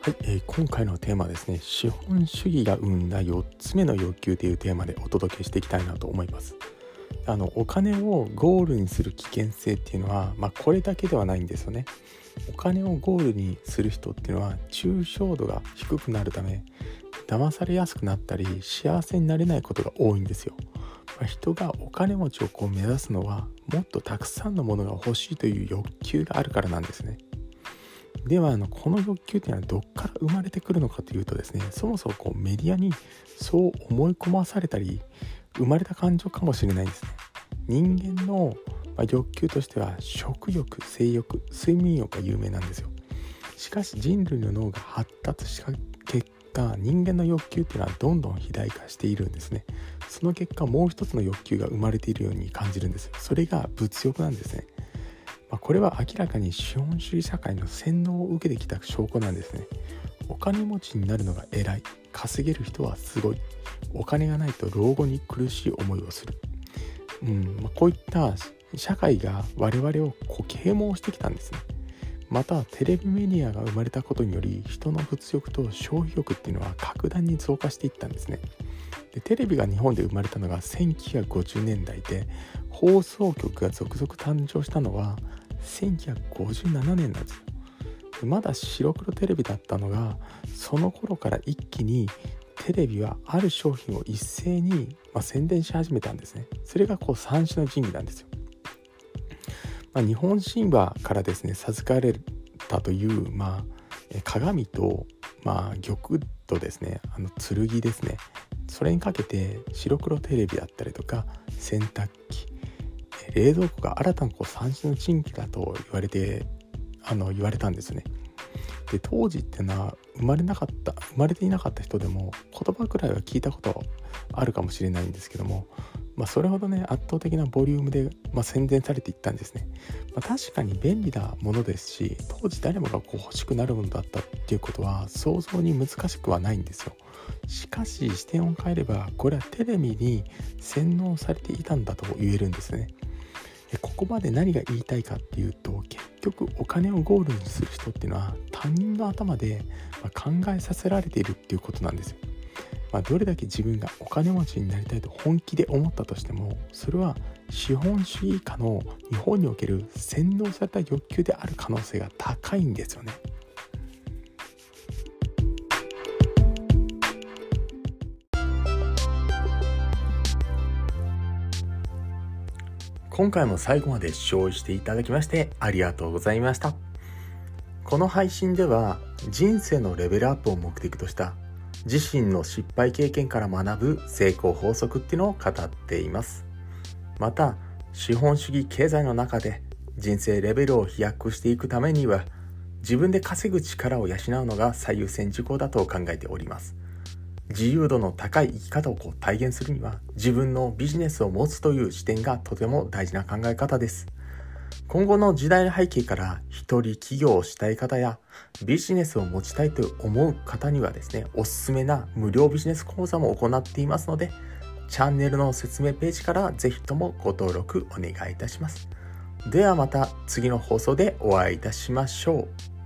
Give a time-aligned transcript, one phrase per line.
[0.00, 6.54] はい、えー今回のテーマはですね資本主義が生んだ4つ目の欲求というテーマでお届けしていきたいなと思います。
[7.26, 11.84] あのお金をゴールにする危険性っていうのは、まあ、これだけではないんですよね。
[12.48, 16.64] お金をゴールにする人っていうのは抽象度が低くなるため
[17.26, 20.54] 騙されやすくなったり幸せになれないことが多いんですよ、
[21.18, 27.18] まあ人がお金持ちをこう目指すのはもっとたくさんのものが欲しいという欲求があるからなんですね。
[28.28, 32.92] ではあのこの欲求っていうのはどっから生まれてくるのかというとですねそもそもこうメディアに
[33.38, 35.00] そう思い込まされたり
[35.56, 37.10] 生まれた感情かもしれないですね。
[37.66, 38.54] 人間の
[39.10, 42.88] 欲求としては食欲性欲睡眠欲が有名なんですよ。
[43.56, 45.72] しかし人類の脳が発達した
[46.06, 49.64] 結果人間の欲求っていうのはどんどん肥大化しているんですね。
[50.08, 54.66] その結果もう一つの欲求が生まれているように感じるんですそれが物欲なんですね。
[55.50, 59.66] まあ、これは明らかに資本主義社会の洗脳を受けてきた証拠なんですね。
[60.28, 61.82] お金持ちになるのが偉い。
[62.12, 63.40] 稼げる人はすごい。
[63.94, 66.34] お金がないと老後に苦しい思いをする、
[67.22, 67.56] うん。
[67.62, 68.34] まあ、こういった
[68.74, 71.58] 社会が我々をこう啓蒙してきたんですね。
[72.30, 78.38] またテレビメディアが生まれたことにより人の物欲と消費欲っていうのは格段に増加していったんですね。
[79.14, 82.28] でテレビが日本で生まれたのが1950年代で
[82.68, 85.16] 放送局が続々誕生したのは
[85.62, 87.42] 1957年なんですよ
[88.20, 90.16] でまだ白黒テレビだったのが
[90.54, 92.08] その頃から一気に
[92.64, 96.46] テレビはある商品を一斉に、まあ、宣伝し始めたんですね。
[96.64, 98.28] それがこう三種の神器なんですよ、
[99.94, 102.14] まあ、日本神話からですね授かれ
[102.68, 103.64] たという、まあ、
[104.24, 105.06] 鏡と、
[105.44, 108.16] まあ、玉とですねあの剣ですね。
[108.68, 112.46] それにかけて白黒テレビだったりとか洗濯機。
[113.38, 116.44] 冷蔵庫が新たなこう三種の神器だと言われて
[117.04, 118.02] あの言われたんですね。
[118.90, 123.82] で当時ってのは生まれなかった生まれていなかった人でも言葉くらいは聞いたこと
[124.32, 125.66] あるかもしれないんですけども、
[126.16, 129.68] まあ、それほどね圧倒的なボリュームで、まあ、宣伝されていったんですね、
[130.14, 136.92] まあ、確かに便利なものですし当時誰もがこう欲しくなるものだったっていうことは想像に難しくはないんですよ。
[137.46, 140.24] しかし視点を変えればこれはテレビに
[140.60, 142.88] 洗脳されていたんだと言えるんですね。
[143.70, 149.62] でここまで何が言いたいかっていうと結局お金をゴールにする人っていうのは他人の頭で
[150.14, 152.16] 考えさせられているっていうことなんですよ。
[152.92, 157.16] まあ、どれだけ自分がお金持ちになりたいと本気で思ったとしてもそれは
[157.50, 163.12] 資本主義下の日本における洗脳された欲求である可能性が高いんですよね。
[173.18, 176.76] 今回も最後まで視聴していただきましてありがとうございました。
[177.82, 181.34] この配信では人生のレベルアップを目的とした
[181.84, 186.46] 自身の失敗経験から学ぶ成功法則っていうのを語っています。
[187.18, 187.56] また、
[187.92, 189.62] 資本主義経済の中で
[189.96, 192.24] 人生レベルを飛躍していくためには
[192.82, 196.76] 自分で稼ぐ力を養うのが最優先事項だと考えております。
[197.50, 204.06] 自由度の高い生き方をこう体現するには自分のビジネスを持つという視点がとても大事な考え方です。
[204.86, 208.18] 今後の時代の背景から一人起業をしたい方や
[208.64, 214.30] ビジネスを持ちたいと思う方にはですね、おすすめな無料ビジネス講座も行っていますので、
[214.88, 218.88] チャンネルの説明ページからぜひともご登録お願いいたします。
[219.50, 222.77] ではまた次の放送でお会いいたしましょう。